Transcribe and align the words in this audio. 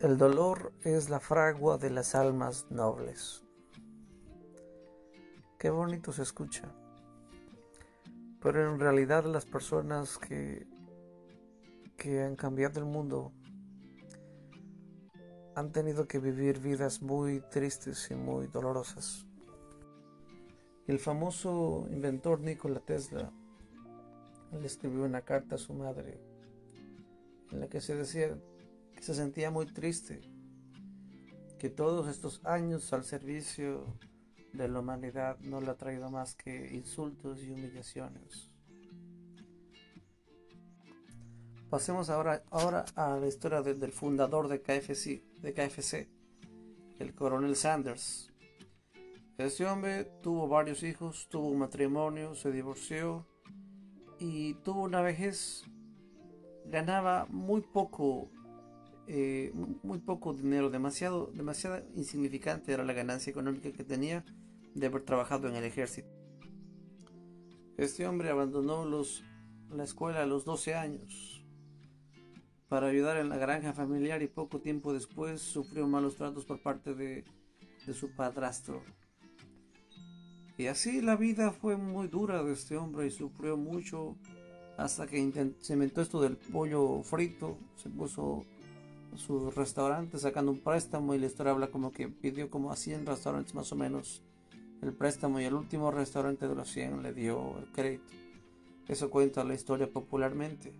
El 0.00 0.16
dolor 0.16 0.72
es 0.82 1.10
la 1.10 1.20
fragua 1.20 1.76
de 1.76 1.90
las 1.90 2.14
almas 2.14 2.64
nobles. 2.70 3.44
Qué 5.58 5.68
bonito 5.68 6.10
se 6.10 6.22
escucha. 6.22 6.74
Pero 8.40 8.72
en 8.72 8.80
realidad 8.80 9.26
las 9.26 9.44
personas 9.44 10.16
que, 10.16 10.66
que 11.98 12.22
han 12.22 12.34
cambiado 12.34 12.80
el 12.80 12.86
mundo 12.86 13.34
han 15.54 15.70
tenido 15.70 16.08
que 16.08 16.18
vivir 16.18 16.60
vidas 16.60 17.02
muy 17.02 17.42
tristes 17.50 18.10
y 18.10 18.14
muy 18.14 18.46
dolorosas. 18.46 19.26
El 20.86 20.98
famoso 20.98 21.86
inventor 21.90 22.40
Nikola 22.40 22.80
Tesla 22.80 23.30
le 24.50 24.66
escribió 24.66 25.04
una 25.04 25.20
carta 25.20 25.56
a 25.56 25.58
su 25.58 25.74
madre 25.74 26.18
en 27.50 27.60
la 27.60 27.68
que 27.68 27.82
se 27.82 27.96
decía 27.96 28.34
se 29.00 29.14
sentía 29.14 29.50
muy 29.50 29.66
triste, 29.66 30.20
que 31.58 31.70
todos 31.70 32.08
estos 32.08 32.40
años 32.44 32.92
al 32.92 33.04
servicio 33.04 33.98
de 34.52 34.68
la 34.68 34.80
humanidad 34.80 35.38
no 35.40 35.60
le 35.60 35.70
ha 35.70 35.76
traído 35.76 36.10
más 36.10 36.34
que 36.34 36.74
insultos 36.74 37.42
y 37.42 37.50
humillaciones. 37.50 38.50
Pasemos 41.70 42.10
ahora, 42.10 42.42
ahora 42.50 42.84
a 42.94 43.16
la 43.16 43.26
historia 43.26 43.62
del 43.62 43.92
fundador 43.92 44.48
de 44.48 44.60
KFC, 44.60 45.22
de 45.40 45.54
KFC, 45.54 46.08
el 46.98 47.14
coronel 47.14 47.56
Sanders. 47.56 48.32
Este 49.38 49.64
hombre 49.64 50.04
tuvo 50.20 50.48
varios 50.48 50.82
hijos, 50.82 51.28
tuvo 51.30 51.48
un 51.48 51.60
matrimonio, 51.60 52.34
se 52.34 52.50
divorció 52.50 53.26
y 54.18 54.54
tuvo 54.54 54.82
una 54.82 55.00
vejez. 55.00 55.64
Ganaba 56.66 57.26
muy 57.30 57.62
poco 57.62 58.30
eh, 59.06 59.52
muy 59.82 59.98
poco 59.98 60.34
dinero, 60.34 60.70
demasiado, 60.70 61.30
demasiado 61.34 61.84
insignificante 61.96 62.72
era 62.72 62.84
la 62.84 62.92
ganancia 62.92 63.30
económica 63.30 63.72
que 63.72 63.84
tenía 63.84 64.24
de 64.74 64.86
haber 64.86 65.02
trabajado 65.02 65.48
en 65.48 65.56
el 65.56 65.64
ejército. 65.64 66.08
Este 67.76 68.06
hombre 68.06 68.30
abandonó 68.30 68.84
los, 68.84 69.24
la 69.70 69.84
escuela 69.84 70.22
a 70.22 70.26
los 70.26 70.44
12 70.44 70.74
años 70.74 71.44
para 72.68 72.86
ayudar 72.86 73.16
en 73.16 73.28
la 73.28 73.36
granja 73.36 73.72
familiar 73.72 74.22
y 74.22 74.28
poco 74.28 74.60
tiempo 74.60 74.92
después 74.92 75.40
sufrió 75.40 75.88
malos 75.88 76.16
tratos 76.16 76.44
por 76.44 76.62
parte 76.62 76.94
de, 76.94 77.24
de 77.86 77.94
su 77.94 78.14
padrastro. 78.14 78.82
Y 80.56 80.66
así 80.66 81.00
la 81.00 81.16
vida 81.16 81.52
fue 81.52 81.76
muy 81.76 82.06
dura 82.06 82.44
de 82.44 82.52
este 82.52 82.76
hombre 82.76 83.06
y 83.06 83.10
sufrió 83.10 83.56
mucho 83.56 84.16
hasta 84.76 85.06
que 85.06 85.52
se 85.60 85.72
inventó 85.72 86.00
esto 86.00 86.20
del 86.20 86.36
pollo 86.36 87.02
frito, 87.02 87.58
se 87.76 87.90
puso 87.90 88.44
su 89.16 89.50
restaurante 89.50 90.18
sacando 90.18 90.52
un 90.52 90.60
préstamo 90.60 91.14
y 91.14 91.18
la 91.18 91.26
historia 91.26 91.52
habla 91.52 91.70
como 91.70 91.92
que 91.92 92.08
pidió 92.08 92.50
como 92.50 92.70
a 92.70 92.76
100 92.76 93.06
restaurantes 93.06 93.54
más 93.54 93.70
o 93.72 93.76
menos 93.76 94.22
el 94.82 94.94
préstamo 94.94 95.40
y 95.40 95.44
el 95.44 95.54
último 95.54 95.90
restaurante 95.90 96.48
de 96.48 96.54
los 96.54 96.70
100 96.70 97.02
le 97.02 97.12
dio 97.12 97.58
el 97.58 97.70
crédito. 97.72 98.12
Eso 98.88 99.10
cuenta 99.10 99.44
la 99.44 99.54
historia 99.54 99.90
popularmente. 99.90 100.72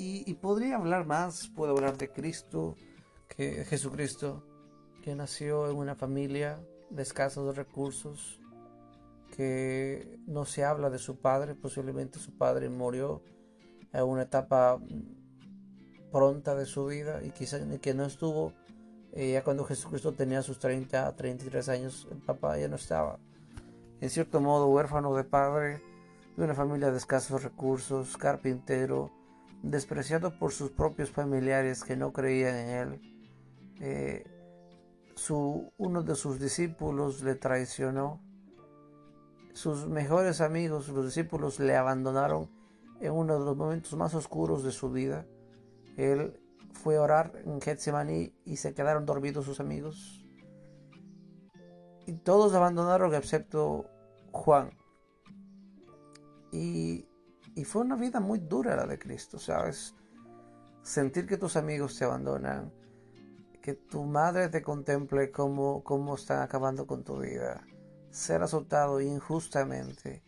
Y, 0.00 0.32
podría 0.34 0.76
hablar 0.76 1.06
más, 1.06 1.48
puedo 1.48 1.72
hablar 1.72 1.98
de 1.98 2.12
Cristo, 2.12 2.76
que 3.28 3.64
Jesucristo, 3.64 4.44
que 5.02 5.16
nació 5.16 5.68
en 5.68 5.76
una 5.76 5.96
familia 5.96 6.60
de 6.90 7.02
escasos 7.02 7.56
recursos, 7.56 8.38
que 9.36 10.20
no 10.26 10.44
se 10.44 10.64
habla 10.64 10.88
de 10.88 11.00
su 11.00 11.16
padre, 11.16 11.56
posiblemente 11.56 12.20
su 12.20 12.30
padre 12.38 12.68
murió 12.68 13.22
en 13.92 14.04
una 14.04 14.22
etapa 14.22 14.78
pronta 16.10 16.54
de 16.54 16.66
su 16.66 16.86
vida 16.86 17.22
y 17.22 17.30
quizás 17.30 17.62
que 17.80 17.94
no 17.94 18.04
estuvo 18.04 18.52
eh, 19.12 19.32
ya 19.32 19.42
cuando 19.42 19.64
Jesucristo 19.64 20.12
tenía 20.12 20.42
sus 20.42 20.58
30 20.58 21.06
a 21.06 21.16
33 21.16 21.68
años, 21.70 22.06
el 22.10 22.18
papá 22.18 22.58
ya 22.58 22.68
no 22.68 22.76
estaba. 22.76 23.18
En 24.00 24.10
cierto 24.10 24.40
modo, 24.40 24.68
huérfano 24.68 25.14
de 25.14 25.24
padre, 25.24 25.82
de 26.36 26.44
una 26.44 26.54
familia 26.54 26.90
de 26.90 26.98
escasos 26.98 27.42
recursos, 27.42 28.16
carpintero, 28.16 29.10
despreciado 29.62 30.38
por 30.38 30.52
sus 30.52 30.70
propios 30.70 31.10
familiares 31.10 31.82
que 31.82 31.96
no 31.96 32.12
creían 32.12 32.54
en 32.54 32.68
él. 32.68 33.00
Eh, 33.80 34.24
su, 35.16 35.72
uno 35.78 36.02
de 36.02 36.14
sus 36.14 36.38
discípulos 36.38 37.22
le 37.22 37.34
traicionó. 37.34 38.20
Sus 39.52 39.88
mejores 39.88 40.40
amigos, 40.40 40.88
los 40.88 41.06
discípulos, 41.06 41.58
le 41.58 41.74
abandonaron 41.74 42.48
en 43.00 43.12
uno 43.12 43.36
de 43.36 43.44
los 43.44 43.56
momentos 43.56 43.96
más 43.96 44.14
oscuros 44.14 44.62
de 44.62 44.70
su 44.70 44.90
vida. 44.90 45.26
Él 45.98 46.40
fue 46.72 46.96
a 46.96 47.02
orar 47.02 47.32
en 47.44 47.60
Getsemaní 47.60 48.32
y 48.44 48.56
se 48.56 48.72
quedaron 48.72 49.04
dormidos 49.04 49.44
sus 49.44 49.58
amigos. 49.58 50.24
Y 52.06 52.12
todos 52.12 52.54
abandonaron 52.54 53.12
excepto 53.14 53.84
Juan. 54.30 54.70
Y, 56.52 57.04
fue 57.64 57.82
una 57.82 57.96
vida 57.96 58.20
muy 58.20 58.38
dura 58.38 58.76
la 58.76 58.86
de 58.86 59.00
Cristo, 59.00 59.40
¿sabes? 59.40 59.96
Sentir 60.82 61.26
que 61.26 61.36
tus 61.36 61.56
amigos 61.56 61.98
te 61.98 62.04
abandonan, 62.04 62.72
que 63.60 63.74
tu 63.74 64.04
madre 64.04 64.48
te 64.48 64.62
contemple 64.62 65.32
como, 65.32 65.82
como 65.82 66.14
están 66.14 66.42
acabando 66.42 66.86
con 66.86 67.02
tu 67.02 67.18
vida, 67.18 67.66
ser 68.10 68.44
azotado 68.44 69.00
injustamente. 69.00 70.22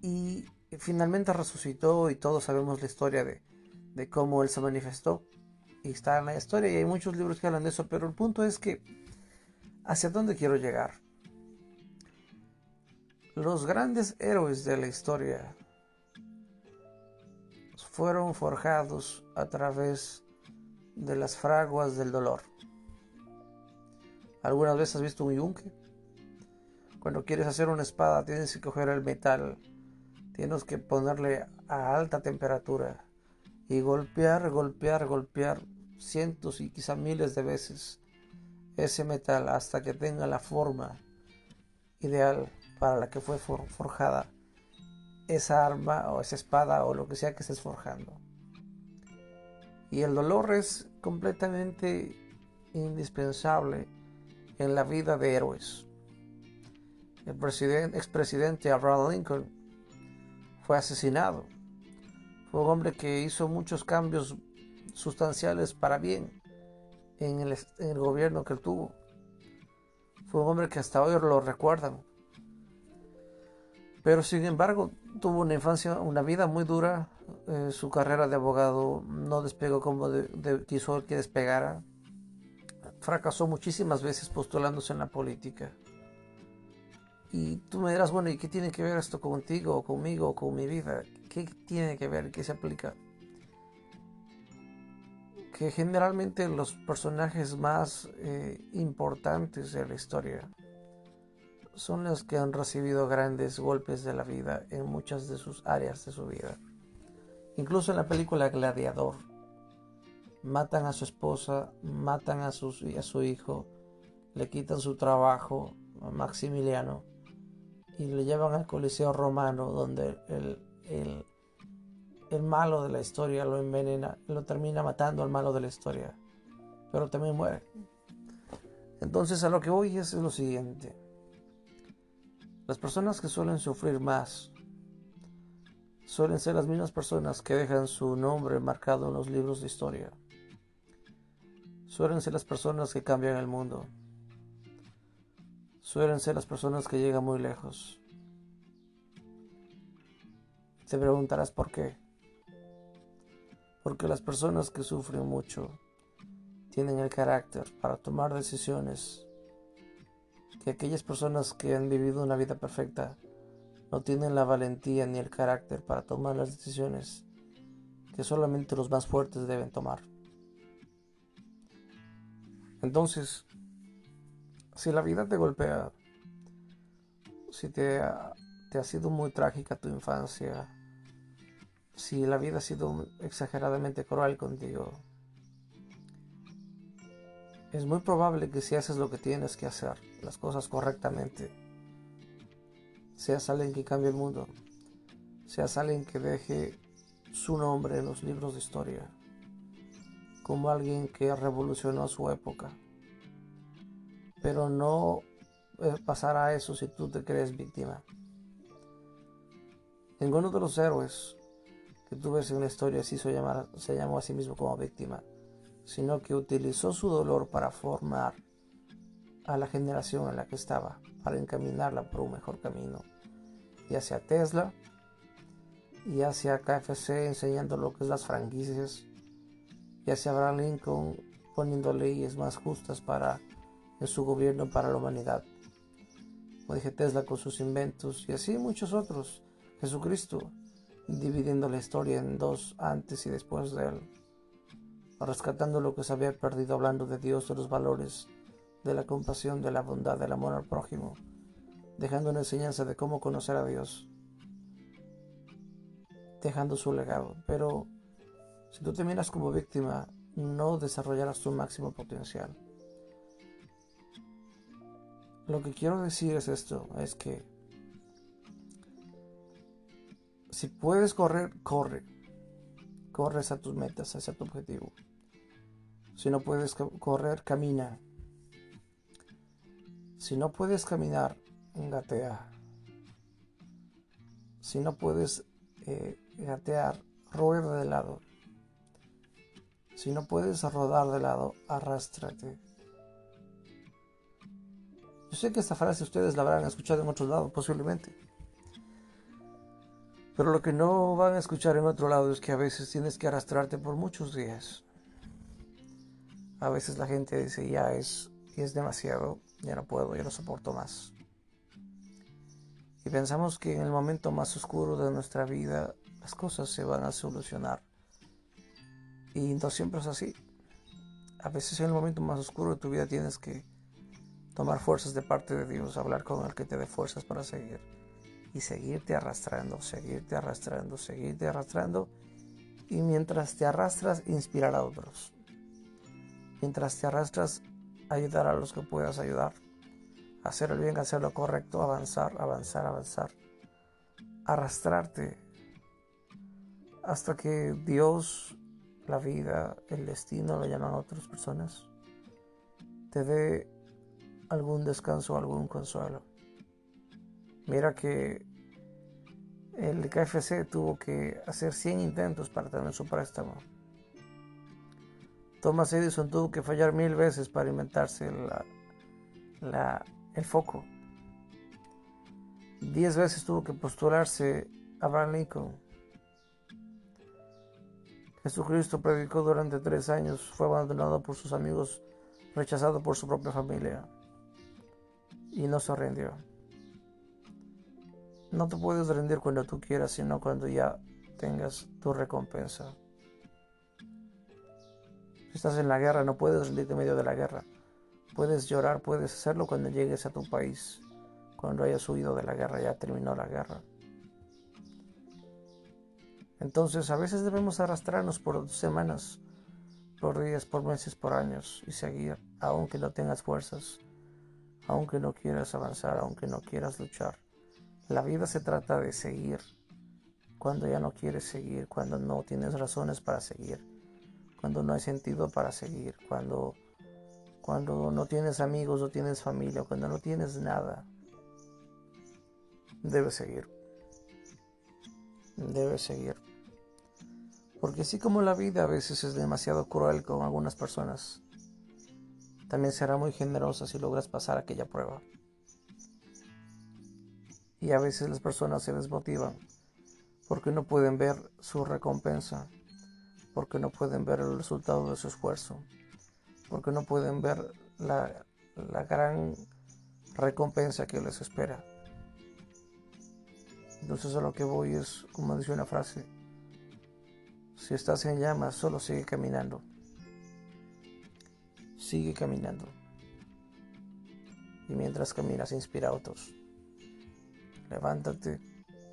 Y 0.00 0.46
finalmente 0.78 1.34
resucitó 1.34 2.08
y 2.08 2.16
todos 2.16 2.44
sabemos 2.44 2.80
la 2.80 2.86
historia 2.86 3.22
de, 3.22 3.42
de 4.00 4.08
cómo 4.08 4.42
él 4.42 4.48
se 4.48 4.62
manifestó. 4.62 5.22
Y 5.82 5.90
está 5.90 6.18
en 6.18 6.24
la 6.24 6.34
historia 6.34 6.70
y 6.70 6.76
hay 6.76 6.86
muchos 6.86 7.14
libros 7.16 7.38
que 7.38 7.46
hablan 7.46 7.64
de 7.64 7.68
eso, 7.68 7.86
pero 7.86 8.06
el 8.06 8.14
punto 8.14 8.42
es 8.42 8.58
que 8.58 8.82
hacia 9.84 10.08
dónde 10.08 10.36
quiero 10.36 10.56
llegar. 10.56 10.92
Los 13.34 13.66
grandes 13.66 14.16
héroes 14.18 14.64
de 14.64 14.78
la 14.78 14.86
historia 14.86 15.54
fueron 17.90 18.34
forjados 18.34 19.22
a 19.34 19.50
través 19.50 20.24
de 20.96 21.16
las 21.16 21.36
fraguas 21.36 21.98
del 21.98 22.10
dolor. 22.10 22.40
¿Algunas 24.42 24.78
veces 24.78 24.96
has 24.96 25.02
visto 25.02 25.26
un 25.26 25.34
yunque? 25.34 25.70
Cuando 27.00 27.26
quieres 27.26 27.46
hacer 27.46 27.68
una 27.68 27.82
espada 27.82 28.24
tienes 28.24 28.54
que 28.54 28.62
coger 28.62 28.88
el 28.88 29.02
metal, 29.02 29.58
tienes 30.34 30.64
que 30.64 30.78
ponerle 30.78 31.44
a 31.68 31.94
alta 31.94 32.22
temperatura 32.22 33.04
y 33.70 33.80
golpear, 33.82 34.50
golpear, 34.50 35.06
golpear 35.06 35.62
cientos 35.96 36.60
y 36.60 36.70
quizá 36.70 36.96
miles 36.96 37.36
de 37.36 37.44
veces 37.44 38.00
ese 38.76 39.04
metal 39.04 39.48
hasta 39.48 39.80
que 39.80 39.94
tenga 39.94 40.26
la 40.26 40.40
forma 40.40 40.98
ideal 42.00 42.50
para 42.80 42.96
la 42.96 43.10
que 43.10 43.20
fue 43.20 43.38
forjada 43.38 44.26
esa 45.28 45.64
arma 45.64 46.10
o 46.10 46.20
esa 46.20 46.34
espada 46.34 46.84
o 46.84 46.94
lo 46.94 47.06
que 47.06 47.14
sea 47.14 47.36
que 47.36 47.44
estés 47.44 47.60
forjando. 47.60 48.20
Y 49.92 50.02
el 50.02 50.16
dolor 50.16 50.52
es 50.52 50.88
completamente 51.00 52.16
indispensable 52.72 53.86
en 54.58 54.74
la 54.74 54.82
vida 54.82 55.16
de 55.16 55.34
héroes. 55.34 55.86
El 57.24 57.36
expresidente 57.94 58.72
Abraham 58.72 59.12
Lincoln 59.12 59.48
fue 60.62 60.76
asesinado 60.76 61.59
fue 62.50 62.60
un 62.60 62.68
hombre 62.68 62.92
que 62.92 63.22
hizo 63.22 63.48
muchos 63.48 63.84
cambios 63.84 64.36
sustanciales 64.92 65.72
para 65.72 65.98
bien 65.98 66.42
en 67.20 67.40
el, 67.40 67.98
gobierno 67.98 68.44
que 68.44 68.54
él 68.54 68.60
tuvo. 68.60 68.92
Fue 70.26 70.40
un 70.42 70.48
hombre 70.48 70.68
que 70.68 70.78
hasta 70.78 71.02
hoy 71.02 71.12
lo 71.12 71.40
recuerdan. 71.40 72.02
Pero 74.02 74.22
sin 74.22 74.44
embargo, 74.44 74.92
tuvo 75.20 75.40
una 75.40 75.54
infancia, 75.54 76.00
una 76.00 76.22
vida 76.22 76.46
muy 76.46 76.64
dura. 76.64 77.10
Eh, 77.46 77.70
su 77.70 77.90
carrera 77.90 78.26
de 78.26 78.34
abogado 78.34 79.04
no 79.06 79.42
despegó 79.42 79.80
como 79.80 80.08
quiso 80.66 81.04
que 81.06 81.16
despegara. 81.16 81.84
Fracasó 83.00 83.46
muchísimas 83.46 84.02
veces 84.02 84.28
postulándose 84.28 84.92
en 84.92 85.00
la 85.00 85.06
política. 85.06 85.72
Y 87.32 87.58
tú 87.68 87.80
me 87.80 87.92
dirás, 87.92 88.10
bueno, 88.10 88.30
¿y 88.30 88.38
qué 88.38 88.48
tiene 88.48 88.72
que 88.72 88.82
ver 88.82 88.98
esto 88.98 89.20
contigo, 89.20 89.76
o 89.76 89.84
conmigo, 89.84 90.30
o 90.30 90.34
con 90.34 90.54
mi 90.54 90.66
vida? 90.66 91.04
¿Qué 91.30 91.44
tiene 91.64 91.96
que 91.96 92.08
ver? 92.08 92.32
¿Qué 92.32 92.42
se 92.42 92.50
aplica? 92.50 92.92
Que 95.56 95.70
generalmente 95.70 96.48
los 96.48 96.72
personajes 96.72 97.56
más 97.56 98.10
eh, 98.16 98.60
importantes 98.72 99.70
de 99.70 99.86
la 99.86 99.94
historia 99.94 100.50
son 101.74 102.02
los 102.02 102.24
que 102.24 102.36
han 102.36 102.52
recibido 102.52 103.06
grandes 103.06 103.60
golpes 103.60 104.02
de 104.02 104.12
la 104.12 104.24
vida 104.24 104.66
en 104.70 104.86
muchas 104.86 105.28
de 105.28 105.38
sus 105.38 105.64
áreas 105.64 106.04
de 106.04 106.10
su 106.10 106.26
vida. 106.26 106.58
Incluso 107.56 107.92
en 107.92 107.98
la 107.98 108.08
película 108.08 108.48
Gladiador, 108.48 109.14
matan 110.42 110.84
a 110.84 110.92
su 110.92 111.04
esposa, 111.04 111.72
matan 111.84 112.40
a, 112.40 112.50
su 112.50 113.22
hijo, 113.22 113.68
le 114.34 114.50
quitan 114.50 114.80
su 114.80 114.96
trabajo 114.96 115.76
a 116.02 116.10
Maximiliano 116.10 117.04
y 117.98 118.08
le 118.08 118.24
llevan 118.24 118.54
al 118.54 118.66
Coliseo 118.66 119.12
Romano 119.12 119.70
donde 119.70 120.18
el, 120.28 120.69
el, 120.84 121.24
malo 122.42 122.82
de 122.82 122.88
la 122.88 123.00
historia 123.00 123.44
lo 123.44 123.58
envenena, 123.58 124.18
lo 124.28 124.44
termina 124.44 124.82
matando 124.82 125.22
al 125.22 125.30
malo 125.30 125.52
de 125.52 125.60
la 125.60 125.66
historia. 125.66 126.16
pero 126.92 127.08
también 127.08 127.36
muere. 127.36 127.62
Entonces 129.00 129.42
a 129.44 129.48
lo 129.48 129.60
que 129.60 129.70
voy 129.70 129.96
es 129.96 130.12
lo 130.14 130.30
siguiente. 130.30 130.96
Las 132.66 132.78
personas 132.78 133.20
que 133.20 133.28
suelen 133.28 133.58
sufrir 133.58 133.98
más 134.00 134.52
suelen 136.06 136.40
ser 136.40 136.56
las 136.56 136.66
mismas 136.66 136.90
personas 136.90 137.40
que 137.40 137.54
dejan 137.54 137.86
su 137.86 138.16
nombre 138.16 138.58
marcado 138.58 139.08
en 139.08 139.14
los 139.14 139.30
libros 139.30 139.60
de 139.60 139.68
historia. 139.68 140.10
Suelen 141.86 142.20
ser 142.20 142.32
las 142.32 142.44
personas 142.44 142.92
que 142.92 143.02
cambian 143.02 143.36
el 143.36 143.46
mundo. 143.46 143.86
Suelen 145.80 146.20
ser 146.20 146.34
las 146.34 146.46
personas 146.46 146.86
que 146.86 146.98
llegan 146.98 147.24
muy 147.24 147.38
lejos. 147.38 147.99
Te 150.90 150.98
preguntarás 150.98 151.52
por 151.52 151.70
qué. 151.70 151.96
Porque 153.84 154.08
las 154.08 154.20
personas 154.20 154.72
que 154.72 154.82
sufren 154.82 155.24
mucho 155.24 155.70
tienen 156.72 156.98
el 156.98 157.08
carácter 157.08 157.72
para 157.80 157.96
tomar 157.96 158.34
decisiones 158.34 159.24
que 160.64 160.70
aquellas 160.70 161.04
personas 161.04 161.54
que 161.54 161.76
han 161.76 161.88
vivido 161.88 162.24
una 162.24 162.34
vida 162.34 162.56
perfecta 162.56 163.16
no 163.92 164.02
tienen 164.02 164.34
la 164.34 164.42
valentía 164.42 165.06
ni 165.06 165.18
el 165.18 165.30
carácter 165.30 165.80
para 165.80 166.02
tomar 166.02 166.34
las 166.34 166.56
decisiones 166.56 167.24
que 168.16 168.24
solamente 168.24 168.74
los 168.74 168.90
más 168.90 169.06
fuertes 169.06 169.46
deben 169.46 169.70
tomar. 169.70 170.02
Entonces, 172.82 173.46
si 174.74 174.90
la 174.90 175.02
vida 175.02 175.28
te 175.28 175.36
golpea, 175.36 175.92
si 177.52 177.68
te 177.68 178.00
ha, 178.00 178.34
te 178.72 178.78
ha 178.78 178.82
sido 178.82 179.08
muy 179.08 179.30
trágica 179.30 179.76
tu 179.76 179.88
infancia, 179.88 180.68
si 182.00 182.24
la 182.26 182.38
vida 182.38 182.58
ha 182.58 182.62
sido 182.62 183.06
exageradamente 183.20 184.04
cruel 184.04 184.36
contigo, 184.36 184.92
es 187.72 187.84
muy 187.84 188.00
probable 188.00 188.50
que 188.50 188.62
si 188.62 188.74
haces 188.74 188.96
lo 188.96 189.10
que 189.10 189.18
tienes 189.18 189.56
que 189.56 189.66
hacer, 189.66 189.98
las 190.22 190.38
cosas 190.38 190.66
correctamente, 190.66 191.50
seas 193.14 193.50
alguien 193.50 193.72
que 193.72 193.84
cambie 193.84 194.08
el 194.08 194.16
mundo, 194.16 194.48
seas 195.46 195.76
alguien 195.76 196.04
que 196.04 196.18
deje 196.18 196.78
su 197.32 197.56
nombre 197.56 197.98
en 197.98 198.06
los 198.06 198.24
libros 198.24 198.54
de 198.54 198.60
historia, 198.60 199.08
como 200.42 200.70
alguien 200.70 201.06
que 201.06 201.36
revolucionó 201.36 202.08
su 202.08 202.30
época. 202.30 202.70
Pero 204.42 204.70
no 204.70 205.20
eh, 205.78 205.94
pasará 206.04 206.54
eso 206.54 206.74
si 206.74 206.88
tú 206.88 207.08
te 207.08 207.22
crees 207.22 207.56
víctima. 207.56 208.02
Ninguno 210.18 210.50
de 210.50 210.60
los 210.60 210.76
héroes 210.78 211.36
que 212.10 212.16
en 212.50 212.60
la 212.60 212.66
historia 212.66 213.02
llamar, 213.24 213.68
se 213.76 213.94
llamó 213.94 214.18
a 214.18 214.22
sí 214.22 214.34
mismo 214.34 214.56
como 214.56 214.76
víctima 214.76 215.22
sino 215.90 216.22
que 216.22 216.36
utilizó 216.36 216.92
su 216.92 217.08
dolor 217.08 217.48
para 217.48 217.72
formar 217.72 218.34
a 219.44 219.56
la 219.56 219.66
generación 219.66 220.28
en 220.28 220.36
la 220.36 220.46
que 220.46 220.54
estaba, 220.54 221.00
para 221.24 221.36
encaminarla 221.36 222.08
por 222.08 222.20
un 222.20 222.30
mejor 222.30 222.60
camino, 222.60 223.02
y 223.88 223.96
hacia 223.96 224.20
Tesla, 224.20 224.72
y 226.06 226.20
hacia 226.20 226.60
KFC 226.60 227.26
enseñando 227.26 227.76
lo 227.76 227.92
que 227.92 228.04
es 228.04 228.08
las 228.08 228.24
franquicias, 228.24 229.04
y 230.06 230.12
hacia 230.12 230.30
Abraham 230.30 230.58
Lincoln 230.58 231.16
poniendo 231.56 231.92
leyes 231.92 232.36
más 232.36 232.56
justas 232.56 233.00
para 233.00 233.40
en 233.98 234.06
su 234.06 234.24
gobierno 234.24 234.70
para 234.70 234.90
la 234.90 234.96
humanidad. 234.96 235.44
Como 236.60 236.76
dije, 236.76 236.92
Tesla 236.92 237.24
con 237.24 237.36
sus 237.36 237.58
inventos 237.58 238.26
y 238.28 238.32
así 238.32 238.56
muchos 238.56 238.92
otros. 238.92 239.42
Jesucristo 239.80 240.52
dividiendo 241.18 241.68
la 241.68 241.78
historia 241.78 242.18
en 242.18 242.38
dos 242.38 242.74
antes 242.78 243.26
y 243.26 243.30
después 243.30 243.72
de 243.72 243.88
él 243.88 244.00
rescatando 245.26 245.80
lo 245.80 245.94
que 245.94 246.02
se 246.02 246.12
había 246.12 246.36
perdido 246.36 246.74
hablando 246.74 247.06
de 247.06 247.18
Dios, 247.18 247.48
de 247.48 247.54
los 247.54 247.68
valores, 247.68 248.26
de 248.84 248.94
la 248.94 249.04
compasión, 249.04 249.60
de 249.60 249.70
la 249.70 249.82
bondad, 249.82 250.18
del 250.18 250.32
amor 250.32 250.54
al 250.54 250.64
prójimo, 250.64 251.14
dejando 251.98 252.30
una 252.30 252.40
enseñanza 252.40 252.84
de 252.84 252.96
cómo 252.96 253.20
conocer 253.20 253.56
a 253.56 253.66
Dios, 253.66 254.08
dejando 256.40 256.76
su 256.76 256.92
legado. 256.92 257.36
Pero 257.46 257.86
si 258.70 258.82
tú 258.82 258.92
te 258.92 259.04
miras 259.04 259.30
como 259.30 259.52
víctima, 259.52 260.08
no 260.36 260.78
desarrollarás 260.78 261.40
tu 261.40 261.52
máximo 261.52 261.92
potencial. 261.92 262.56
Lo 265.46 265.62
que 265.62 265.72
quiero 265.72 266.00
decir 266.00 266.34
es 266.36 266.48
esto, 266.48 266.88
es 266.98 267.14
que 267.14 267.44
si 270.50 270.68
puedes 270.68 271.14
correr, 271.14 271.52
corre. 271.62 272.04
Corres 273.12 273.52
a 273.52 273.60
tus 273.60 273.74
metas, 273.74 274.14
hacia 274.14 274.34
tu 274.34 274.44
objetivo. 274.44 274.92
Si 276.16 276.30
no 276.30 276.40
puedes 276.40 276.74
correr, 276.74 277.42
camina. 277.44 277.98
Si 280.18 280.36
no 280.36 280.52
puedes 280.52 280.84
caminar, 280.84 281.36
gatea. 281.74 282.50
Si 284.60 284.78
no 284.80 284.96
puedes 284.96 285.44
eh, 285.86 286.18
gatear, 286.36 287.02
rueda 287.32 287.76
de 287.76 287.84
lado. 287.86 288.20
Si 289.94 290.12
no 290.12 290.26
puedes 290.26 290.62
rodar 290.62 291.08
de 291.08 291.20
lado, 291.20 291.54
arrástrate. 291.68 292.58
Yo 295.30 295.36
sé 295.36 295.52
que 295.52 295.60
esta 295.60 295.74
frase 295.74 296.04
ustedes 296.04 296.36
la 296.36 296.42
habrán 296.42 296.64
escuchado 296.64 297.02
en 297.02 297.08
otro 297.08 297.26
lado, 297.26 297.52
posiblemente. 297.52 298.29
Pero 300.40 300.52
lo 300.52 300.62
que 300.62 300.72
no 300.72 301.16
van 301.16 301.34
a 301.34 301.38
escuchar 301.38 301.76
en 301.76 301.84
otro 301.84 302.08
lado 302.08 302.32
es 302.32 302.40
que 302.40 302.52
a 302.52 302.56
veces 302.56 302.90
tienes 302.90 303.18
que 303.18 303.28
arrastrarte 303.28 303.76
por 303.76 303.96
muchos 303.96 304.34
días. 304.34 304.84
A 306.60 306.70
veces 306.70 306.96
la 306.96 307.06
gente 307.06 307.42
dice, 307.42 307.68
ya 307.68 307.92
es, 307.92 308.30
es 308.56 308.72
demasiado, 308.72 309.38
ya 309.60 309.74
no 309.74 309.84
puedo, 309.84 310.16
ya 310.16 310.22
no 310.22 310.30
soporto 310.30 310.72
más. 310.72 311.12
Y 313.04 313.10
pensamos 313.10 313.58
que 313.58 313.76
en 313.76 313.82
el 313.82 313.90
momento 313.90 314.30
más 314.30 314.56
oscuro 314.56 314.96
de 314.96 315.10
nuestra 315.10 315.44
vida 315.44 315.94
las 316.22 316.34
cosas 316.34 316.70
se 316.70 316.84
van 316.84 317.04
a 317.04 317.12
solucionar. 317.12 317.82
Y 319.34 319.52
no 319.52 319.68
siempre 319.68 320.00
es 320.00 320.06
así. 320.06 320.34
A 321.40 321.50
veces 321.50 321.78
en 321.80 321.86
el 321.88 321.92
momento 321.92 322.22
más 322.22 322.38
oscuro 322.38 322.70
de 322.70 322.80
tu 322.80 322.88
vida 322.88 323.06
tienes 323.06 323.36
que 323.36 323.66
tomar 324.54 324.78
fuerzas 324.78 325.12
de 325.12 325.20
parte 325.20 325.54
de 325.54 325.66
Dios, 325.66 325.98
hablar 325.98 326.24
con 326.24 326.46
el 326.46 326.54
que 326.54 326.64
te 326.64 326.78
dé 326.78 326.86
fuerzas 326.86 327.26
para 327.26 327.44
seguir. 327.44 327.99
Y 328.52 328.60
seguirte 328.60 329.14
arrastrando, 329.14 329.80
seguirte 329.80 330.36
arrastrando, 330.36 330.96
seguirte 330.96 331.46
arrastrando. 331.46 332.08
Y 332.88 333.00
mientras 333.00 333.56
te 333.56 333.64
arrastras, 333.64 334.22
inspirar 334.26 334.74
a 334.74 334.82
otros. 334.82 335.32
Mientras 336.60 336.96
te 336.96 337.06
arrastras, 337.06 337.62
ayudar 338.08 338.46
a 338.46 338.54
los 338.54 338.72
que 338.72 338.82
puedas 338.82 339.18
ayudar. 339.18 339.54
Hacer 340.42 340.72
el 340.72 340.80
bien, 340.80 340.98
hacer 340.98 341.22
lo 341.22 341.32
correcto, 341.32 341.82
avanzar, 341.82 342.34
avanzar, 342.40 342.86
avanzar. 342.86 343.30
Arrastrarte 344.46 345.50
hasta 347.02 347.36
que 347.36 347.74
Dios, 347.84 348.56
la 349.06 349.18
vida, 349.18 349.76
el 349.88 350.06
destino, 350.06 350.58
lo 350.58 350.66
llaman 350.66 350.94
otras 350.94 351.26
personas, 351.26 351.86
te 353.10 353.24
dé 353.24 353.68
algún 354.48 354.84
descanso, 354.84 355.36
algún 355.36 355.66
consuelo. 355.66 356.22
Mira 357.66 357.94
que 357.94 358.44
el 359.76 360.08
KFC 360.10 360.64
tuvo 360.68 360.98
que 360.98 361.40
hacer 361.46 361.72
100 361.72 362.00
intentos 362.00 362.50
para 362.50 362.68
tener 362.68 362.92
su 362.92 363.06
préstamo. 363.06 363.54
Thomas 365.62 365.92
Edison 365.92 366.30
tuvo 366.30 366.50
que 366.50 366.62
fallar 366.62 366.92
mil 366.92 367.14
veces 367.14 367.48
para 367.48 367.70
inventarse 367.70 368.30
el 370.34 370.44
foco. 370.44 370.84
Diez 372.80 373.16
veces 373.16 373.44
tuvo 373.44 373.62
que 373.62 373.74
postularse 373.74 374.66
Abraham 375.00 375.32
Lincoln. 375.32 375.76
Jesucristo 378.42 379.02
predicó 379.02 379.42
durante 379.42 379.80
tres 379.80 380.08
años, 380.08 380.50
fue 380.54 380.66
abandonado 380.66 381.22
por 381.22 381.36
sus 381.36 381.52
amigos, 381.52 382.02
rechazado 382.54 383.02
por 383.02 383.16
su 383.16 383.26
propia 383.26 383.52
familia 383.52 384.08
y 385.52 385.68
no 385.68 385.78
se 385.78 385.94
rindió. 385.94 386.49
No 388.52 388.68
te 388.68 388.76
puedes 388.76 389.06
rendir 389.06 389.38
cuando 389.38 389.64
tú 389.64 389.80
quieras, 389.80 390.10
sino 390.10 390.40
cuando 390.40 390.66
ya 390.66 390.98
tengas 391.38 391.88
tu 392.00 392.12
recompensa. 392.12 392.94
Si 395.50 395.56
estás 395.56 395.78
en 395.78 395.88
la 395.88 395.98
guerra, 395.98 396.24
no 396.24 396.36
puedes 396.36 396.66
rendirte 396.66 396.92
en 396.92 396.98
medio 396.98 397.16
de 397.16 397.24
la 397.24 397.34
guerra. 397.34 397.64
Puedes 398.34 398.68
llorar, 398.68 399.02
puedes 399.02 399.32
hacerlo 399.32 399.66
cuando 399.66 399.88
llegues 399.88 400.26
a 400.26 400.30
tu 400.30 400.48
país, 400.48 401.00
cuando 401.56 401.84
hayas 401.84 402.08
huido 402.08 402.34
de 402.34 402.42
la 402.42 402.54
guerra, 402.54 402.80
ya 402.80 402.94
terminó 402.94 403.34
la 403.34 403.46
guerra. 403.46 403.82
Entonces 406.60 407.10
a 407.10 407.16
veces 407.16 407.42
debemos 407.42 407.80
arrastrarnos 407.80 408.38
por 408.38 408.68
semanas, 408.68 409.40
por 410.20 410.42
días, 410.42 410.66
por 410.66 410.84
meses, 410.84 411.14
por 411.14 411.32
años 411.32 411.82
y 411.86 411.92
seguir, 411.92 412.38
aunque 412.60 412.98
no 412.98 413.12
tengas 413.12 413.42
fuerzas, 413.42 413.98
aunque 414.86 415.20
no 415.20 415.32
quieras 415.32 415.74
avanzar, 415.74 416.18
aunque 416.18 416.46
no 416.46 416.60
quieras 416.60 417.00
luchar. 417.00 417.38
La 418.10 418.20
vida 418.20 418.46
se 418.46 418.60
trata 418.60 419.00
de 419.00 419.14
seguir 419.14 419.60
cuando 420.58 420.86
ya 420.86 421.00
no 421.00 421.12
quieres 421.12 421.44
seguir, 421.44 421.88
cuando 421.88 422.18
no 422.18 422.42
tienes 422.42 422.78
razones 422.78 423.22
para 423.22 423.40
seguir 423.40 423.90
cuando 424.60 424.82
no 424.82 424.92
hay 424.92 425.00
sentido 425.00 425.48
para 425.48 425.72
seguir, 425.72 426.14
cuando, 426.28 426.74
cuando 427.62 428.10
no 428.10 428.26
tienes 428.26 428.60
amigos, 428.60 429.00
no 429.00 429.08
tienes 429.08 429.42
familia, 429.42 429.84
cuando 429.84 430.06
no 430.06 430.18
tienes 430.18 430.56
nada, 430.58 431.06
debes 433.02 433.34
seguir. 433.34 433.66
Debes 435.56 436.02
seguir. 436.02 436.36
Porque 437.80 438.02
así 438.02 438.18
como 438.18 438.42
la 438.42 438.54
vida 438.54 438.84
a 438.84 438.86
veces 438.86 439.24
es 439.24 439.34
demasiado 439.34 439.88
cruel 439.88 440.22
con 440.22 440.42
algunas 440.42 440.76
personas, 440.76 441.40
también 442.68 442.92
será 442.92 443.16
muy 443.16 443.32
generosa 443.32 443.86
si 443.86 443.98
logras 443.98 444.28
pasar 444.28 444.58
aquella 444.58 444.84
prueba. 444.84 445.22
Y 447.80 447.92
a 447.92 447.98
veces 447.98 448.28
las 448.28 448.40
personas 448.40 448.82
se 448.82 448.92
desmotivan 448.92 449.58
porque 450.48 450.72
no 450.72 450.84
pueden 450.84 451.16
ver 451.16 451.36
su 451.60 451.84
recompensa, 451.84 452.68
porque 453.54 453.78
no 453.78 453.90
pueden 453.90 454.24
ver 454.24 454.40
el 454.40 454.56
resultado 454.56 455.08
de 455.08 455.16
su 455.16 455.28
esfuerzo, 455.28 455.82
porque 456.68 456.90
no 456.90 457.04
pueden 457.04 457.40
ver 457.40 457.72
la, 457.98 458.44
la 458.74 459.04
gran 459.04 459.54
recompensa 460.34 461.06
que 461.06 461.20
les 461.20 461.40
espera. 461.40 461.84
Entonces 464.02 464.34
a 464.34 464.40
lo 464.40 464.52
que 464.52 464.64
voy 464.64 464.94
es, 464.94 465.24
como 465.32 465.56
dice 465.56 465.72
una 465.72 465.86
frase, 465.86 466.26
si 467.76 467.94
estás 467.94 468.24
en 468.24 468.38
llamas, 468.38 468.74
solo 468.74 468.98
sigue 468.98 469.24
caminando. 469.24 469.82
Sigue 471.96 472.34
caminando. 472.34 472.88
Y 474.88 474.94
mientras 474.94 475.32
caminas, 475.32 475.72
inspira 475.72 476.08
a 476.08 476.12
otros. 476.12 476.59
Levántate, 477.90 478.60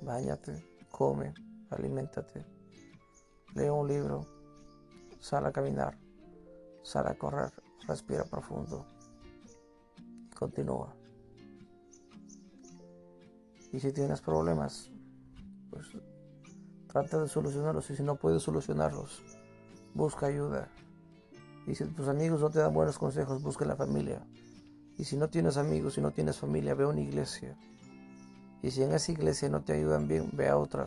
bañate, 0.02 0.76
come, 0.90 1.34
aliméntate. 1.70 2.46
Lee 3.54 3.68
un 3.68 3.88
libro, 3.88 4.24
sal 5.18 5.46
a 5.46 5.52
caminar, 5.52 5.98
sal 6.82 7.08
a 7.08 7.14
correr, 7.14 7.52
respira 7.86 8.24
profundo. 8.24 8.86
Continúa. 10.38 10.94
Y 13.72 13.80
si 13.80 13.92
tienes 13.92 14.20
problemas, 14.20 14.90
pues 15.70 15.88
trata 16.86 17.20
de 17.20 17.28
solucionarlos. 17.28 17.90
Y 17.90 17.96
si 17.96 18.02
no 18.02 18.16
puedes 18.16 18.42
solucionarlos, 18.42 19.22
busca 19.94 20.26
ayuda. 20.26 20.68
Y 21.66 21.74
si 21.74 21.84
tus 21.84 22.08
amigos 22.08 22.40
no 22.40 22.50
te 22.50 22.60
dan 22.60 22.72
buenos 22.72 22.98
consejos, 22.98 23.42
busca 23.42 23.64
la 23.64 23.76
familia. 23.76 24.24
Y 24.96 25.04
si 25.04 25.16
no 25.16 25.28
tienes 25.28 25.56
amigos, 25.56 25.98
y 25.98 26.00
no 26.00 26.12
tienes 26.12 26.38
familia, 26.38 26.74
ve 26.74 26.84
a 26.84 26.88
una 26.88 27.00
iglesia. 27.00 27.56
Y 28.62 28.70
si 28.70 28.82
en 28.82 28.92
esa 28.92 29.12
iglesia 29.12 29.48
no 29.48 29.62
te 29.62 29.72
ayudan 29.72 30.08
bien, 30.08 30.30
ve 30.32 30.48
a 30.48 30.56
otra. 30.56 30.86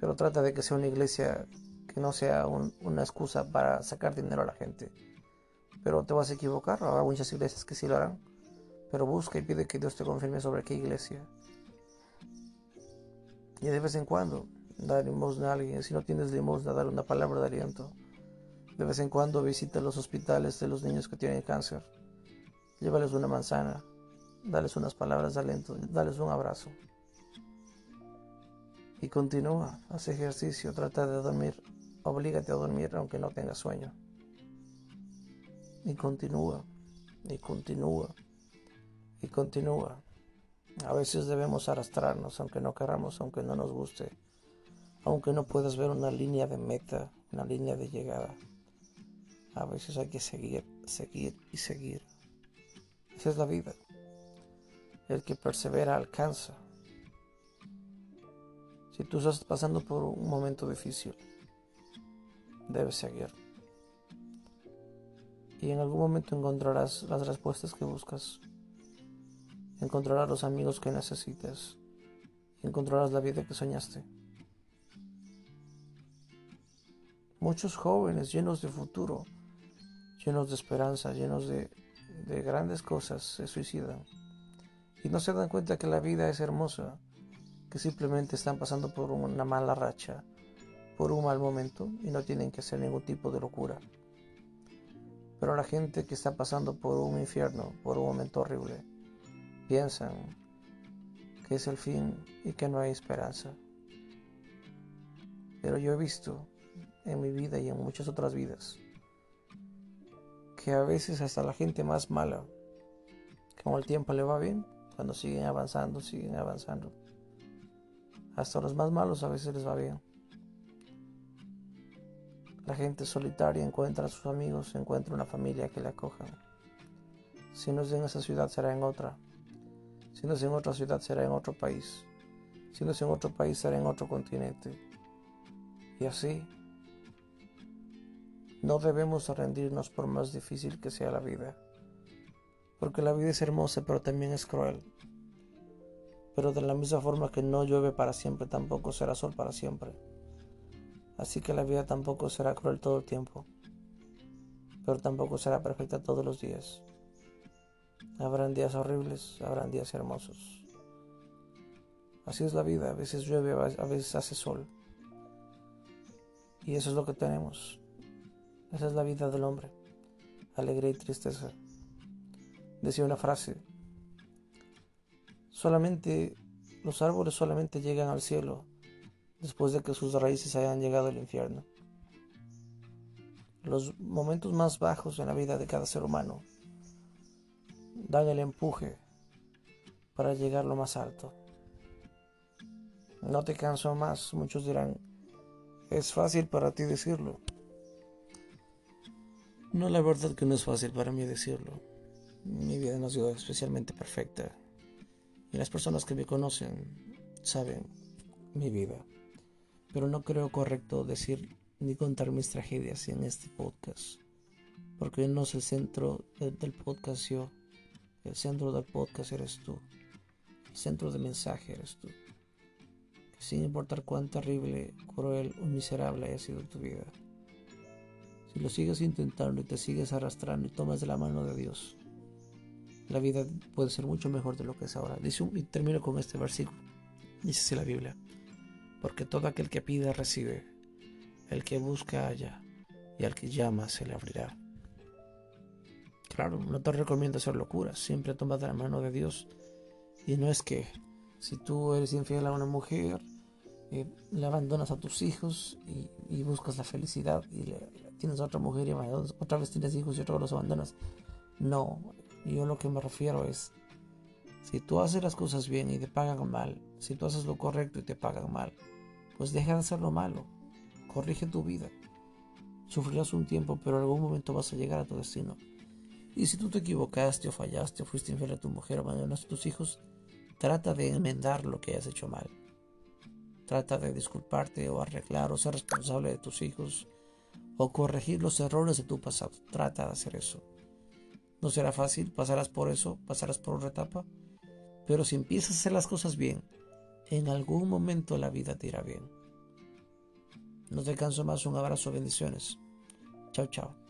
Pero 0.00 0.14
trata 0.14 0.42
de 0.42 0.52
que 0.52 0.62
sea 0.62 0.76
una 0.76 0.86
iglesia 0.86 1.46
que 1.92 2.00
no 2.00 2.12
sea 2.12 2.46
una 2.46 3.02
excusa 3.02 3.50
para 3.50 3.82
sacar 3.82 4.14
dinero 4.14 4.42
a 4.42 4.46
la 4.46 4.52
gente. 4.52 4.92
Pero 5.82 6.04
te 6.04 6.14
vas 6.14 6.30
a 6.30 6.34
equivocar, 6.34 6.82
habrá 6.82 7.02
muchas 7.02 7.32
iglesias 7.32 7.64
que 7.64 7.74
sí 7.74 7.88
lo 7.88 7.96
harán. 7.96 8.22
Pero 8.90 9.06
busca 9.06 9.38
y 9.38 9.42
pide 9.42 9.66
que 9.66 9.78
Dios 9.78 9.96
te 9.96 10.04
confirme 10.04 10.40
sobre 10.40 10.62
qué 10.62 10.74
iglesia. 10.74 11.24
Y 13.60 13.66
de 13.66 13.80
vez 13.80 13.94
en 13.96 14.04
cuando, 14.04 14.46
dar 14.78 15.04
limosna 15.04 15.50
a 15.50 15.52
alguien. 15.54 15.82
Si 15.82 15.92
no 15.92 16.02
tienes 16.02 16.30
limosna, 16.30 16.72
dar 16.72 16.86
una 16.86 17.04
palabra 17.04 17.40
de 17.40 17.46
aliento. 17.48 17.90
De 18.76 18.84
vez 18.84 18.98
en 19.00 19.08
cuando 19.08 19.42
visita 19.42 19.80
los 19.80 19.96
hospitales 19.96 20.60
de 20.60 20.68
los 20.68 20.82
niños 20.82 21.08
que 21.08 21.16
tienen 21.16 21.42
cáncer. 21.42 21.82
Llévales 22.78 23.12
una 23.12 23.26
manzana. 23.26 23.82
Dales 24.48 24.76
unas 24.76 24.94
palabras 24.94 25.34
de 25.34 25.40
aliento. 25.40 25.76
Dales 25.90 26.18
un 26.18 26.30
abrazo. 26.30 26.70
Y 29.02 29.08
continúa. 29.08 29.80
Haz 29.90 30.08
ejercicio. 30.08 30.72
Trata 30.72 31.06
de 31.06 31.22
dormir. 31.22 31.62
Oblígate 32.02 32.52
a 32.52 32.54
dormir 32.54 32.90
aunque 32.94 33.18
no 33.18 33.28
tengas 33.28 33.58
sueño. 33.58 33.92
Y 35.84 35.94
continúa. 35.94 36.64
Y 37.24 37.36
continúa. 37.38 38.14
Y 39.20 39.28
continúa. 39.28 40.02
A 40.86 40.94
veces 40.94 41.26
debemos 41.26 41.68
arrastrarnos, 41.68 42.40
aunque 42.40 42.60
no 42.60 42.72
queramos, 42.72 43.20
aunque 43.20 43.42
no 43.42 43.56
nos 43.56 43.70
guste, 43.70 44.16
aunque 45.04 45.32
no 45.32 45.44
puedas 45.44 45.76
ver 45.76 45.90
una 45.90 46.10
línea 46.10 46.46
de 46.46 46.56
meta, 46.56 47.10
una 47.32 47.44
línea 47.44 47.76
de 47.76 47.90
llegada. 47.90 48.34
A 49.54 49.66
veces 49.66 49.98
hay 49.98 50.08
que 50.08 50.20
seguir, 50.20 50.64
seguir 50.86 51.36
y 51.50 51.56
seguir. 51.56 52.00
Esa 53.16 53.30
es 53.30 53.36
la 53.36 53.44
vida. 53.44 53.74
El 55.08 55.22
que 55.22 55.34
persevera 55.34 55.96
alcanza. 55.96 56.54
Si 58.96 59.04
tú 59.04 59.18
estás 59.18 59.42
pasando 59.44 59.80
por 59.80 60.04
un 60.04 60.28
momento 60.28 60.68
difícil, 60.68 61.14
debes 62.68 62.96
seguir. 62.96 63.28
Y 65.60 65.70
en 65.70 65.78
algún 65.80 66.00
momento 66.00 66.36
encontrarás 66.36 67.04
las 67.04 67.26
respuestas 67.26 67.74
que 67.74 67.84
buscas 67.84 68.40
encontrarás 69.80 70.28
los 70.28 70.44
amigos 70.44 70.80
que 70.80 70.90
necesites 70.90 71.76
y 72.62 72.66
encontrarás 72.66 73.12
la 73.12 73.20
vida 73.20 73.46
que 73.46 73.54
soñaste. 73.54 74.04
Muchos 77.40 77.76
jóvenes 77.76 78.32
llenos 78.32 78.60
de 78.60 78.68
futuro, 78.68 79.24
llenos 80.24 80.48
de 80.48 80.56
esperanza, 80.56 81.12
llenos 81.12 81.46
de, 81.46 81.70
de 82.26 82.42
grandes 82.42 82.82
cosas, 82.82 83.22
se 83.22 83.46
suicidan 83.46 84.04
y 85.02 85.08
no 85.08 85.20
se 85.20 85.32
dan 85.32 85.48
cuenta 85.48 85.78
que 85.78 85.86
la 85.86 86.00
vida 86.00 86.28
es 86.28 86.40
hermosa, 86.40 86.98
que 87.70 87.78
simplemente 87.78 88.36
están 88.36 88.58
pasando 88.58 88.92
por 88.92 89.10
una 89.10 89.44
mala 89.44 89.74
racha, 89.74 90.24
por 90.96 91.12
un 91.12 91.24
mal 91.24 91.38
momento 91.38 91.88
y 92.02 92.10
no 92.10 92.22
tienen 92.22 92.50
que 92.50 92.60
hacer 92.60 92.80
ningún 92.80 93.02
tipo 93.02 93.30
de 93.30 93.40
locura. 93.40 93.78
Pero 95.38 95.54
la 95.54 95.64
gente 95.64 96.04
que 96.04 96.14
está 96.14 96.34
pasando 96.34 96.74
por 96.74 96.98
un 96.98 97.18
infierno, 97.20 97.72
por 97.82 97.98
un 97.98 98.06
momento 98.06 98.40
horrible, 98.40 98.84
piensan 99.68 100.36
que 101.46 101.54
es 101.54 101.66
el 101.68 101.76
fin 101.76 102.16
y 102.44 102.52
que 102.52 102.68
no 102.68 102.80
hay 102.80 102.90
esperanza. 102.90 103.52
Pero 105.62 105.78
yo 105.78 105.92
he 105.92 105.96
visto 105.96 106.46
en 107.04 107.20
mi 107.20 107.30
vida 107.30 107.58
y 107.58 107.68
en 107.68 107.76
muchas 107.76 108.08
otras 108.08 108.34
vidas 108.34 108.78
que 110.62 110.72
a 110.72 110.82
veces 110.82 111.20
hasta 111.20 111.42
la 111.42 111.52
gente 111.52 111.84
más 111.84 112.10
mala, 112.10 112.44
con 113.62 113.74
el 113.74 113.86
tiempo 113.86 114.12
le 114.12 114.22
va 114.22 114.38
bien, 114.38 114.66
cuando 114.98 115.14
siguen 115.14 115.44
avanzando, 115.44 116.00
siguen 116.00 116.34
avanzando. 116.34 116.92
Hasta 118.34 118.60
los 118.60 118.74
más 118.74 118.90
malos 118.90 119.22
a 119.22 119.28
veces 119.28 119.54
les 119.54 119.64
va 119.64 119.76
bien. 119.76 120.00
La 122.66 122.74
gente 122.74 123.06
solitaria 123.06 123.64
encuentra 123.64 124.06
a 124.06 124.08
sus 124.08 124.26
amigos, 124.26 124.74
encuentra 124.74 125.14
una 125.14 125.24
familia 125.24 125.68
que 125.68 125.80
le 125.80 125.90
acojan. 125.90 126.26
Si 127.52 127.70
no 127.70 127.82
es 127.82 127.92
en 127.92 128.02
esa 128.02 128.20
ciudad, 128.20 128.48
será 128.48 128.72
en 128.72 128.82
otra. 128.82 129.16
Si 130.14 130.26
no 130.26 130.32
es 130.32 130.42
en 130.42 130.50
otra 130.50 130.72
ciudad, 130.72 131.00
será 131.00 131.24
en 131.24 131.30
otro 131.30 131.52
país. 131.52 132.04
Si 132.72 132.84
no 132.84 132.90
es 132.90 133.00
en 133.00 133.08
otro 133.08 133.30
país, 133.30 133.56
será 133.56 133.78
en 133.78 133.86
otro 133.86 134.08
continente. 134.08 134.76
Y 136.00 136.06
así, 136.06 136.44
no 138.62 138.80
debemos 138.80 139.28
rendirnos 139.28 139.90
por 139.90 140.08
más 140.08 140.32
difícil 140.32 140.80
que 140.80 140.90
sea 140.90 141.12
la 141.12 141.20
vida. 141.20 141.56
Porque 142.78 143.02
la 143.02 143.12
vida 143.12 143.30
es 143.30 143.42
hermosa, 143.42 143.84
pero 143.84 144.00
también 144.00 144.32
es 144.32 144.46
cruel. 144.46 144.82
Pero 146.36 146.52
de 146.52 146.62
la 146.62 146.74
misma 146.74 147.00
forma 147.00 147.32
que 147.32 147.42
no 147.42 147.64
llueve 147.64 147.92
para 147.92 148.12
siempre, 148.12 148.46
tampoco 148.46 148.92
será 148.92 149.14
sol 149.14 149.34
para 149.34 149.52
siempre. 149.52 149.92
Así 151.16 151.40
que 151.40 151.52
la 151.52 151.64
vida 151.64 151.86
tampoco 151.86 152.30
será 152.30 152.54
cruel 152.54 152.78
todo 152.78 152.98
el 152.98 153.04
tiempo. 153.04 153.44
Pero 154.86 154.98
tampoco 155.00 155.36
será 155.36 155.62
perfecta 155.62 156.02
todos 156.02 156.24
los 156.24 156.40
días. 156.40 156.82
Habrán 158.20 158.54
días 158.54 158.74
horribles, 158.74 159.40
habrán 159.42 159.70
días 159.70 159.92
hermosos. 159.94 160.64
Así 162.24 162.44
es 162.44 162.54
la 162.54 162.62
vida, 162.62 162.90
a 162.90 162.94
veces 162.94 163.24
llueve, 163.24 163.52
a 163.52 163.84
veces 163.84 164.14
hace 164.14 164.34
sol. 164.34 164.66
Y 166.64 166.74
eso 166.74 166.90
es 166.90 166.96
lo 166.96 167.04
que 167.04 167.14
tenemos. 167.14 167.80
Esa 168.70 168.86
es 168.86 168.92
la 168.92 169.02
vida 169.02 169.30
del 169.30 169.44
hombre, 169.44 169.70
alegría 170.54 170.90
y 170.90 170.94
tristeza. 170.94 171.52
Decía 172.82 173.04
una 173.04 173.16
frase, 173.16 173.56
solamente 175.50 176.36
los 176.84 177.02
árboles 177.02 177.34
solamente 177.34 177.80
llegan 177.80 178.08
al 178.08 178.20
cielo 178.20 178.64
después 179.40 179.72
de 179.72 179.82
que 179.82 179.94
sus 179.94 180.14
raíces 180.14 180.54
hayan 180.56 180.80
llegado 180.80 181.08
al 181.08 181.18
infierno. 181.18 181.64
Los 183.64 183.98
momentos 183.98 184.52
más 184.52 184.78
bajos 184.78 185.18
en 185.18 185.26
la 185.26 185.34
vida 185.34 185.58
de 185.58 185.66
cada 185.66 185.86
ser 185.86 186.02
humano 186.02 186.42
dan 187.94 188.28
el 188.28 188.38
empuje 188.38 188.96
para 190.14 190.34
llegar 190.34 190.64
lo 190.64 190.76
más 190.76 190.96
alto. 190.96 191.34
No 193.22 193.42
te 193.42 193.54
canso 193.54 193.94
más, 193.94 194.32
muchos 194.32 194.64
dirán, 194.64 194.98
es 195.90 196.12
fácil 196.12 196.48
para 196.48 196.72
ti 196.72 196.84
decirlo. 196.84 197.40
No, 199.72 199.88
la 199.88 200.00
verdad 200.00 200.34
que 200.34 200.46
no 200.46 200.54
es 200.54 200.64
fácil 200.64 200.92
para 200.92 201.12
mí 201.12 201.24
decirlo. 201.24 201.87
Mi 202.44 202.78
vida 202.78 202.98
no 202.98 203.06
ha 203.06 203.10
sido 203.10 203.30
especialmente 203.30 203.92
perfecta. 203.92 204.56
Y 205.52 205.56
las 205.56 205.70
personas 205.70 206.04
que 206.04 206.14
me 206.14 206.24
conocen 206.24 206.86
saben 207.42 207.86
mi 208.54 208.70
vida. 208.70 209.04
Pero 209.92 210.08
no 210.08 210.22
creo 210.22 210.50
correcto 210.50 211.04
decir 211.04 211.56
ni 211.80 211.94
contar 211.94 212.30
mis 212.30 212.50
tragedias 212.50 213.08
en 213.08 213.22
este 213.22 213.48
podcast. 213.48 214.20
Porque 214.98 215.28
no 215.28 215.42
es 215.42 215.54
el 215.54 215.62
centro 215.62 216.24
del 216.38 216.72
podcast 216.72 217.30
yo. 217.30 217.50
El 218.24 218.34
centro 218.34 218.72
del 218.72 218.84
podcast 218.84 219.32
eres 219.32 219.60
tú. 219.64 219.80
El 220.68 220.76
centro 220.76 221.10
del 221.10 221.22
mensaje 221.22 221.74
eres 221.74 221.96
tú. 221.96 222.08
sin 223.38 223.64
importar 223.64 224.02
cuán 224.02 224.28
terrible, 224.28 224.94
cruel 225.14 225.54
o 225.62 225.66
miserable 225.66 226.26
haya 226.26 226.38
sido 226.38 226.60
tu 226.62 226.80
vida. 226.80 227.04
Si 228.52 228.58
lo 228.58 228.68
sigues 228.68 229.00
intentando 229.00 229.60
y 229.60 229.64
te 229.64 229.76
sigues 229.76 230.12
arrastrando 230.12 230.66
y 230.66 230.70
tomas 230.70 231.00
de 231.00 231.06
la 231.06 231.16
mano 231.16 231.44
de 231.44 231.54
Dios, 231.54 231.96
la 233.08 233.20
vida 233.20 233.46
puede 233.74 233.90
ser 233.90 234.06
mucho 234.06 234.28
mejor 234.28 234.56
de 234.56 234.64
lo 234.64 234.76
que 234.76 234.84
es 234.84 234.96
ahora. 234.96 235.16
Dice, 235.16 235.48
y 235.54 235.62
termino 235.62 236.00
con 236.00 236.18
este 236.18 236.38
versículo. 236.38 236.78
Dice 237.42 237.60
así 237.60 237.74
la 237.74 237.84
Biblia. 237.84 238.16
Porque 239.00 239.24
todo 239.24 239.46
aquel 239.46 239.70
que 239.70 239.80
pide 239.80 240.12
recibe, 240.12 240.66
el 241.50 241.64
que 241.64 241.78
busca 241.78 242.26
halla, 242.26 242.60
y 243.18 243.24
al 243.24 243.34
que 243.34 243.48
llama 243.48 243.88
se 243.88 244.06
le 244.06 244.14
abrirá. 244.14 244.56
Claro, 246.28 246.58
no 246.58 246.80
te 246.80 246.92
recomiendo 246.92 247.38
hacer 247.38 247.56
locuras, 247.56 247.98
siempre 247.98 248.34
toma 248.34 248.58
de 248.58 248.66
la 248.66 248.74
mano 248.74 249.00
de 249.00 249.10
Dios. 249.10 249.48
Y 250.26 250.36
no 250.36 250.48
es 250.48 250.62
que 250.62 250.86
si 251.38 251.56
tú 251.56 251.94
eres 251.94 252.12
infiel 252.12 252.46
a 252.46 252.52
una 252.52 252.66
mujer, 252.66 253.20
eh, 253.90 254.06
le 254.30 254.46
abandonas 254.46 254.90
a 254.90 255.00
tus 255.00 255.22
hijos 255.22 255.78
y, 255.86 256.42
buscas 256.42 256.76
la 256.76 256.84
felicidad 256.84 257.42
y 257.50 257.74
tienes 258.18 258.40
a 258.40 258.44
otra 258.44 258.60
mujer 258.60 258.86
y 258.86 258.92
otra 258.92 259.58
vez 259.58 259.70
tienes 259.70 259.94
hijos 259.94 260.18
y 260.18 260.20
otra 260.20 260.34
vez 260.34 260.42
los 260.42 260.52
abandonas. 260.52 260.94
No, 261.58 262.14
yo 262.44 262.66
lo 262.66 262.78
que 262.78 262.88
me 262.88 263.00
refiero 263.00 263.44
es, 263.44 263.72
si 264.62 264.80
tú 264.80 265.00
haces 265.00 265.22
las 265.22 265.36
cosas 265.36 265.68
bien 265.68 265.90
y 265.90 265.98
te 265.98 266.08
pagan 266.08 266.50
mal, 266.50 266.80
si 266.98 267.14
tú 267.14 267.26
haces 267.26 267.44
lo 267.44 267.56
correcto 267.56 267.98
y 267.98 268.02
te 268.02 268.16
pagan 268.16 268.52
mal, 268.52 268.72
pues 269.36 269.52
deja 269.52 269.74
de 269.74 269.80
hacer 269.80 270.00
lo 270.00 270.10
malo, 270.10 270.44
corrige 271.12 271.46
tu 271.46 271.62
vida. 271.62 271.90
Sufrirás 272.86 273.32
un 273.32 273.46
tiempo, 273.46 273.78
pero 273.82 273.96
en 273.96 274.02
algún 274.02 274.20
momento 274.20 274.54
vas 274.54 274.72
a 274.72 274.76
llegar 274.76 275.00
a 275.00 275.06
tu 275.06 275.16
destino. 275.16 275.56
Y 276.34 276.46
si 276.46 276.56
tú 276.56 276.70
te 276.70 276.78
equivocaste 276.78 277.48
o 277.48 277.52
fallaste 277.52 278.02
o 278.02 278.06
fuiste 278.06 278.32
infiel 278.32 278.52
a 278.52 278.56
tu 278.56 278.68
mujer 278.68 278.98
o 278.98 279.02
abandonaste 279.02 279.46
a 279.46 279.48
tus 279.48 279.66
hijos, 279.66 280.00
trata 280.58 280.94
de 280.94 281.08
enmendar 281.08 281.64
lo 281.64 281.80
que 281.80 281.96
has 281.96 282.06
hecho 282.06 282.28
mal. 282.28 282.48
Trata 283.66 283.98
de 283.98 284.12
disculparte 284.12 284.88
o 284.88 285.02
arreglar 285.02 285.52
o 285.52 285.56
ser 285.56 285.74
responsable 285.74 286.30
de 286.30 286.38
tus 286.38 286.62
hijos 286.62 287.08
o 287.76 287.92
corregir 287.92 288.42
los 288.42 288.60
errores 288.60 288.96
de 288.96 289.04
tu 289.04 289.20
pasado. 289.20 289.52
Trata 289.70 290.06
de 290.06 290.12
hacer 290.12 290.36
eso. 290.36 290.62
No 291.60 291.70
será 291.70 291.92
fácil, 291.92 292.32
pasarás 292.32 292.68
por 292.68 292.88
eso, 292.88 293.18
pasarás 293.26 293.58
por 293.58 293.76
otra 293.76 293.88
etapa, 293.88 294.24
pero 295.06 295.24
si 295.24 295.34
empiezas 295.34 295.70
a 295.70 295.80
hacer 295.80 295.92
las 295.92 296.06
cosas 296.06 296.36
bien, 296.36 296.62
en 297.30 297.48
algún 297.48 297.88
momento 297.88 298.38
la 298.38 298.50
vida 298.50 298.76
te 298.76 298.86
irá 298.88 299.02
bien. 299.02 299.28
No 300.90 301.02
te 301.02 301.14
canso 301.14 301.44
más, 301.44 301.66
un 301.66 301.76
abrazo, 301.76 302.12
bendiciones. 302.12 302.78
Chao, 303.52 303.66
chao. 303.66 304.07